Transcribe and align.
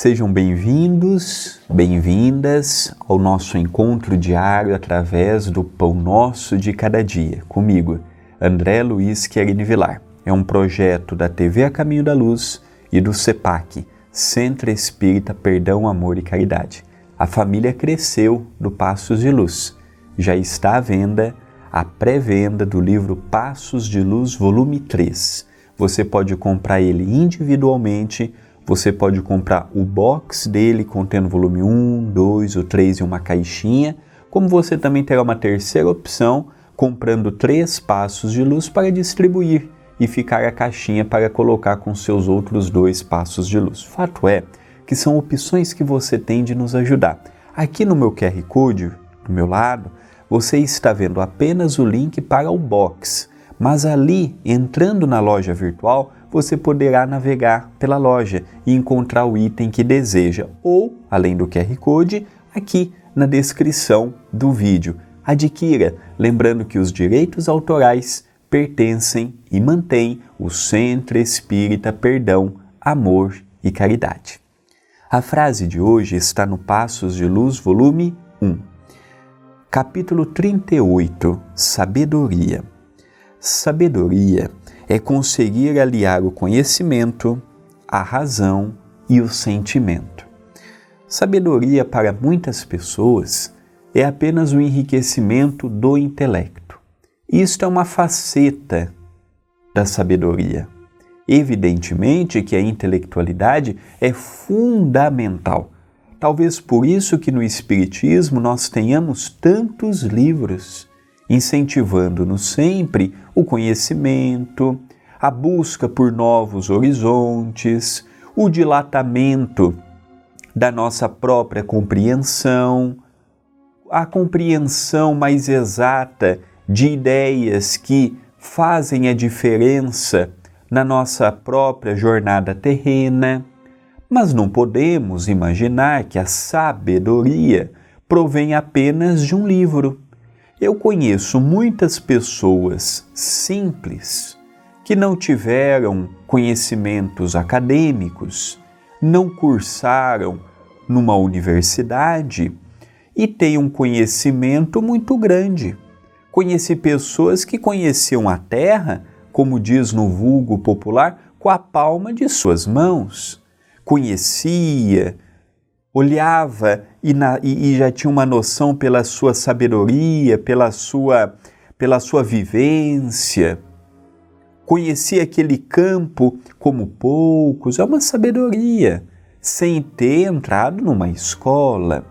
Sejam 0.00 0.32
bem-vindos, 0.32 1.58
bem-vindas 1.68 2.94
ao 3.00 3.18
nosso 3.18 3.58
encontro 3.58 4.16
diário 4.16 4.72
através 4.72 5.50
do 5.50 5.64
Pão 5.64 5.92
Nosso 5.92 6.56
de 6.56 6.72
Cada 6.72 7.02
Dia, 7.02 7.42
comigo, 7.48 7.98
André 8.40 8.84
Luiz 8.84 9.26
Querini 9.26 9.64
Vilar. 9.64 10.00
É 10.24 10.32
um 10.32 10.44
projeto 10.44 11.16
da 11.16 11.28
TV 11.28 11.64
A 11.64 11.70
Caminho 11.72 12.04
da 12.04 12.14
Luz 12.14 12.62
e 12.92 13.00
do 13.00 13.12
CEPAC, 13.12 13.84
Centro 14.12 14.70
Espírita 14.70 15.34
Perdão, 15.34 15.88
Amor 15.88 16.16
e 16.16 16.22
Caridade. 16.22 16.84
A 17.18 17.26
família 17.26 17.72
cresceu 17.72 18.46
do 18.60 18.70
Passos 18.70 19.18
de 19.18 19.32
Luz. 19.32 19.76
Já 20.16 20.36
está 20.36 20.76
à 20.76 20.80
venda 20.80 21.34
a 21.72 21.84
pré-venda 21.84 22.64
do 22.64 22.80
livro 22.80 23.16
Passos 23.16 23.84
de 23.84 24.00
Luz, 24.00 24.36
volume 24.36 24.78
3. 24.78 25.44
Você 25.76 26.04
pode 26.04 26.36
comprar 26.36 26.80
ele 26.80 27.02
individualmente 27.02 28.32
você 28.68 28.92
pode 28.92 29.22
comprar 29.22 29.70
o 29.74 29.82
box 29.82 30.46
dele 30.46 30.84
contendo 30.84 31.26
volume 31.26 31.62
1, 31.62 32.10
2 32.12 32.56
ou 32.56 32.64
3 32.64 33.00
em 33.00 33.02
uma 33.02 33.18
caixinha, 33.18 33.96
como 34.28 34.46
você 34.46 34.76
também 34.76 35.02
terá 35.02 35.22
uma 35.22 35.34
terceira 35.34 35.88
opção 35.88 36.48
comprando 36.76 37.32
três 37.32 37.80
passos 37.80 38.30
de 38.30 38.44
luz 38.44 38.68
para 38.68 38.92
distribuir 38.92 39.70
e 39.98 40.06
ficar 40.06 40.44
a 40.44 40.52
caixinha 40.52 41.02
para 41.02 41.30
colocar 41.30 41.78
com 41.78 41.94
seus 41.94 42.28
outros 42.28 42.68
dois 42.68 43.02
passos 43.02 43.48
de 43.48 43.58
luz. 43.58 43.82
Fato 43.82 44.28
é 44.28 44.42
que 44.86 44.94
são 44.94 45.16
opções 45.16 45.72
que 45.72 45.82
você 45.82 46.18
tem 46.18 46.44
de 46.44 46.54
nos 46.54 46.74
ajudar. 46.74 47.22
Aqui 47.56 47.86
no 47.86 47.96
meu 47.96 48.12
QR 48.12 48.42
Code, 48.46 48.92
do 49.24 49.32
meu 49.32 49.46
lado, 49.46 49.90
você 50.28 50.58
está 50.58 50.92
vendo 50.92 51.22
apenas 51.22 51.78
o 51.78 51.86
link 51.86 52.20
para 52.20 52.50
o 52.50 52.58
box, 52.58 53.30
mas 53.58 53.84
ali, 53.84 54.38
entrando 54.44 55.06
na 55.06 55.20
loja 55.20 55.52
virtual, 55.52 56.12
você 56.30 56.56
poderá 56.56 57.06
navegar 57.06 57.72
pela 57.78 57.96
loja 57.96 58.44
e 58.64 58.74
encontrar 58.74 59.24
o 59.24 59.36
item 59.36 59.70
que 59.70 59.82
deseja, 59.82 60.46
ou, 60.62 60.96
além 61.10 61.36
do 61.36 61.48
QR 61.48 61.76
Code, 61.78 62.26
aqui 62.54 62.92
na 63.14 63.26
descrição 63.26 64.14
do 64.32 64.52
vídeo. 64.52 64.96
Adquira, 65.24 65.96
lembrando 66.18 66.64
que 66.64 66.78
os 66.78 66.92
direitos 66.92 67.48
autorais 67.48 68.24
pertencem 68.48 69.34
e 69.50 69.60
mantêm 69.60 70.20
o 70.38 70.48
Centro 70.48 71.18
Espírita 71.18 71.92
Perdão, 71.92 72.54
Amor 72.80 73.36
e 73.62 73.70
Caridade. 73.70 74.40
A 75.10 75.20
frase 75.20 75.66
de 75.66 75.80
hoje 75.80 76.16
está 76.16 76.46
no 76.46 76.58
Passos 76.58 77.14
de 77.14 77.26
Luz, 77.26 77.58
volume 77.58 78.16
1. 78.40 78.58
Capítulo 79.70 80.24
38 80.24 81.42
Sabedoria. 81.54 82.62
Sabedoria 83.40 84.50
é 84.88 84.98
conseguir 84.98 85.78
aliar 85.78 86.24
o 86.24 86.30
conhecimento, 86.30 87.40
a 87.86 88.02
razão 88.02 88.74
e 89.08 89.20
o 89.20 89.28
sentimento. 89.28 90.26
Sabedoria 91.06 91.84
para 91.84 92.12
muitas 92.12 92.64
pessoas 92.64 93.54
é 93.94 94.04
apenas 94.04 94.52
o 94.52 94.60
enriquecimento 94.60 95.68
do 95.68 95.96
intelecto. 95.96 96.80
Isto 97.30 97.64
é 97.64 97.68
uma 97.68 97.84
faceta 97.84 98.92
da 99.72 99.86
sabedoria. 99.86 100.66
Evidentemente 101.28 102.42
que 102.42 102.56
a 102.56 102.60
intelectualidade 102.60 103.76
é 104.00 104.12
fundamental. 104.12 105.70
Talvez 106.18 106.58
por 106.58 106.84
isso 106.84 107.16
que 107.18 107.30
no 107.30 107.42
espiritismo 107.42 108.40
nós 108.40 108.68
tenhamos 108.68 109.30
tantos 109.30 110.02
livros 110.02 110.87
incentivando-nos 111.28 112.50
sempre 112.50 113.14
o 113.34 113.44
conhecimento, 113.44 114.78
a 115.20 115.30
busca 115.30 115.88
por 115.88 116.10
novos 116.12 116.70
horizontes, 116.70 118.06
o 118.34 118.48
dilatamento 118.48 119.76
da 120.54 120.72
nossa 120.72 121.08
própria 121.08 121.62
compreensão, 121.62 122.96
a 123.90 124.06
compreensão 124.06 125.14
mais 125.14 125.48
exata 125.48 126.38
de 126.68 126.88
ideias 126.88 127.76
que 127.76 128.18
fazem 128.38 129.08
a 129.08 129.14
diferença 129.14 130.30
na 130.70 130.84
nossa 130.84 131.32
própria 131.32 131.96
jornada 131.96 132.54
terrena. 132.54 133.44
Mas 134.08 134.32
não 134.32 134.48
podemos 134.48 135.28
imaginar 135.28 136.04
que 136.04 136.18
a 136.18 136.26
sabedoria 136.26 137.72
provém 138.08 138.54
apenas 138.54 139.26
de 139.26 139.34
um 139.34 139.46
livro 139.46 140.00
eu 140.60 140.74
conheço 140.74 141.40
muitas 141.40 141.98
pessoas 142.00 143.06
simples 143.14 144.36
que 144.84 144.96
não 144.96 145.14
tiveram 145.14 146.08
conhecimentos 146.26 147.36
acadêmicos, 147.36 148.58
não 149.00 149.28
cursaram 149.28 150.40
numa 150.88 151.14
universidade 151.16 152.50
e 153.14 153.26
têm 153.28 153.56
um 153.56 153.68
conhecimento 153.68 154.82
muito 154.82 155.16
grande. 155.16 155.76
Conheci 156.32 156.74
pessoas 156.74 157.44
que 157.44 157.58
conheciam 157.58 158.28
a 158.28 158.36
terra, 158.36 159.04
como 159.30 159.60
diz 159.60 159.92
no 159.92 160.08
vulgo 160.08 160.58
popular, 160.58 161.32
com 161.38 161.48
a 161.48 161.58
palma 161.58 162.12
de 162.12 162.28
suas 162.28 162.66
mãos. 162.66 163.40
Conhecia, 163.84 165.16
olhava 165.92 166.84
e, 167.02 167.14
na, 167.14 167.38
e, 167.42 167.72
e, 167.72 167.78
já 167.78 167.90
tinha 167.90 168.10
uma 168.10 168.26
noção 168.26 168.74
pela 168.74 169.02
sua 169.04 169.34
sabedoria, 169.34 170.38
pela 170.38 170.70
sua, 170.70 171.34
pela 171.76 171.98
sua 172.00 172.22
vivência, 172.22 173.58
conhecia 174.66 175.22
aquele 175.22 175.56
campo 175.56 176.38
como 176.58 176.86
poucos, 176.86 177.78
é 177.78 177.84
uma 177.84 178.00
sabedoria, 178.00 179.02
sem 179.40 179.80
ter 179.80 180.24
entrado 180.26 180.84
numa 180.84 181.08
escola. 181.08 182.04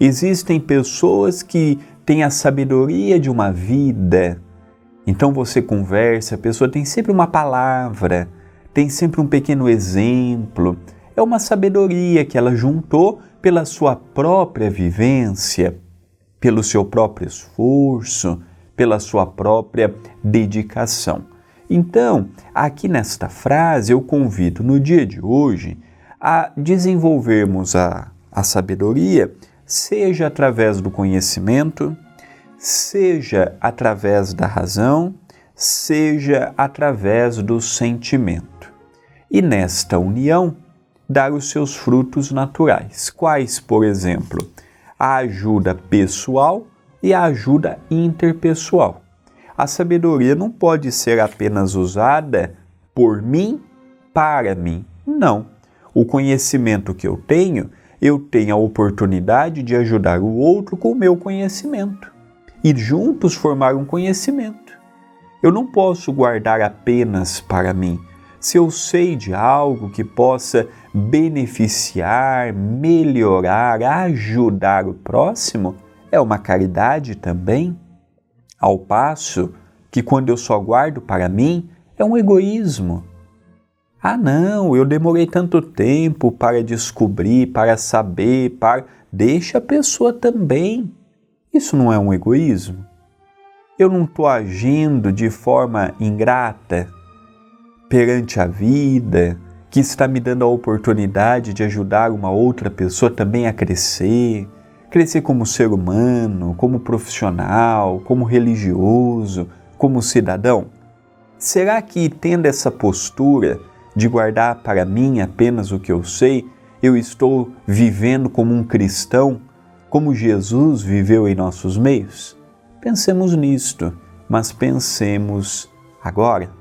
Existem 0.00 0.60
pessoas 0.60 1.42
que 1.42 1.78
têm 2.06 2.22
a 2.22 2.30
sabedoria 2.30 3.18
de 3.18 3.28
uma 3.28 3.50
vida. 3.50 4.40
Então 5.04 5.32
você 5.32 5.60
conversa, 5.60 6.36
a 6.36 6.38
pessoa 6.38 6.70
tem 6.70 6.84
sempre 6.84 7.10
uma 7.10 7.26
palavra, 7.26 8.28
tem 8.72 8.88
sempre 8.88 9.20
um 9.20 9.26
pequeno 9.26 9.68
exemplo 9.68 10.78
é 11.18 11.22
uma 11.22 11.40
sabedoria 11.40 12.24
que 12.24 12.38
ela 12.38 12.54
juntou 12.54 13.20
pela 13.42 13.64
sua 13.64 13.96
própria 13.96 14.70
vivência, 14.70 15.76
pelo 16.38 16.62
seu 16.62 16.84
próprio 16.84 17.26
esforço, 17.26 18.40
pela 18.76 19.00
sua 19.00 19.26
própria 19.26 19.92
dedicação. 20.22 21.24
Então, 21.68 22.28
aqui 22.54 22.86
nesta 22.86 23.28
frase, 23.28 23.92
eu 23.92 24.00
convido 24.00 24.62
no 24.62 24.78
dia 24.78 25.04
de 25.04 25.20
hoje 25.20 25.76
a 26.20 26.52
desenvolvermos 26.56 27.74
a, 27.74 28.12
a 28.30 28.44
sabedoria, 28.44 29.34
seja 29.66 30.28
através 30.28 30.80
do 30.80 30.88
conhecimento, 30.88 31.96
seja 32.56 33.56
através 33.60 34.32
da 34.32 34.46
razão, 34.46 35.16
seja 35.52 36.54
através 36.56 37.38
do 37.38 37.60
sentimento. 37.60 38.72
E 39.28 39.42
nesta 39.42 39.98
união, 39.98 40.56
dar 41.08 41.32
os 41.32 41.50
seus 41.50 41.74
frutos 41.74 42.30
naturais. 42.30 43.08
Quais, 43.08 43.58
por 43.58 43.84
exemplo? 43.84 44.46
A 44.98 45.16
ajuda 45.16 45.74
pessoal 45.74 46.66
e 47.02 47.14
a 47.14 47.22
ajuda 47.24 47.78
interpessoal. 47.90 49.02
A 49.56 49.66
sabedoria 49.66 50.34
não 50.34 50.50
pode 50.50 50.92
ser 50.92 51.18
apenas 51.18 51.74
usada 51.74 52.54
por 52.94 53.22
mim, 53.22 53.60
para 54.12 54.54
mim. 54.54 54.84
Não. 55.06 55.46
O 55.94 56.04
conhecimento 56.04 56.94
que 56.94 57.08
eu 57.08 57.16
tenho, 57.26 57.70
eu 58.00 58.18
tenho 58.18 58.54
a 58.54 58.58
oportunidade 58.58 59.62
de 59.62 59.74
ajudar 59.74 60.20
o 60.20 60.36
outro 60.36 60.76
com 60.76 60.92
o 60.92 60.94
meu 60.94 61.16
conhecimento 61.16 62.12
e 62.62 62.76
juntos 62.76 63.34
formar 63.34 63.74
um 63.74 63.84
conhecimento. 63.84 64.76
Eu 65.42 65.50
não 65.52 65.66
posso 65.66 66.12
guardar 66.12 66.60
apenas 66.60 67.40
para 67.40 67.72
mim 67.72 67.98
se 68.40 68.56
eu 68.56 68.70
sei 68.70 69.16
de 69.16 69.34
algo 69.34 69.90
que 69.90 70.04
possa 70.04 70.68
beneficiar, 70.98 72.52
melhorar, 72.52 73.82
ajudar 73.82 74.86
o 74.86 74.94
próximo, 74.94 75.76
é 76.10 76.20
uma 76.20 76.38
caridade 76.38 77.14
também. 77.14 77.78
Ao 78.58 78.76
passo 78.78 79.54
que 79.90 80.02
quando 80.02 80.28
eu 80.28 80.36
só 80.36 80.58
guardo 80.58 81.00
para 81.00 81.28
mim, 81.28 81.70
é 81.96 82.04
um 82.04 82.16
egoísmo. 82.16 83.04
Ah, 84.02 84.16
não, 84.16 84.76
eu 84.76 84.84
demorei 84.84 85.26
tanto 85.26 85.60
tempo 85.60 86.30
para 86.30 86.62
descobrir, 86.62 87.48
para 87.48 87.76
saber, 87.76 88.50
para. 88.58 88.84
Deixa 89.10 89.58
a 89.58 89.60
pessoa 89.60 90.12
também. 90.12 90.92
Isso 91.52 91.76
não 91.76 91.92
é 91.92 91.98
um 91.98 92.12
egoísmo? 92.12 92.84
Eu 93.78 93.88
não 93.88 94.04
estou 94.04 94.26
agindo 94.26 95.10
de 95.12 95.30
forma 95.30 95.94
ingrata, 95.98 96.88
perante 97.88 98.38
a 98.38 98.46
vida, 98.46 99.38
que 99.70 99.80
está 99.80 100.08
me 100.08 100.20
dando 100.20 100.44
a 100.44 100.48
oportunidade 100.48 101.52
de 101.52 101.62
ajudar 101.62 102.10
uma 102.10 102.30
outra 102.30 102.70
pessoa 102.70 103.10
também 103.10 103.46
a 103.46 103.52
crescer, 103.52 104.48
crescer 104.90 105.20
como 105.20 105.44
ser 105.44 105.68
humano, 105.68 106.54
como 106.56 106.80
profissional, 106.80 108.00
como 108.00 108.24
religioso, 108.24 109.48
como 109.76 110.02
cidadão? 110.02 110.66
Será 111.38 111.80
que 111.82 112.08
tendo 112.08 112.46
essa 112.46 112.70
postura 112.70 113.60
de 113.94 114.08
guardar 114.08 114.56
para 114.62 114.84
mim 114.84 115.20
apenas 115.20 115.72
o 115.72 115.78
que 115.78 115.92
eu 115.92 116.02
sei, 116.04 116.46
Eu 116.80 116.96
estou 116.96 117.50
vivendo 117.66 118.30
como 118.30 118.54
um 118.54 118.62
cristão, 118.62 119.40
como 119.90 120.14
Jesus 120.14 120.80
viveu 120.80 121.26
em 121.26 121.34
nossos 121.34 121.76
meios? 121.76 122.38
Pensemos 122.80 123.34
nisto, 123.34 123.92
mas 124.28 124.52
pensemos 124.52 125.68
agora. 126.00 126.57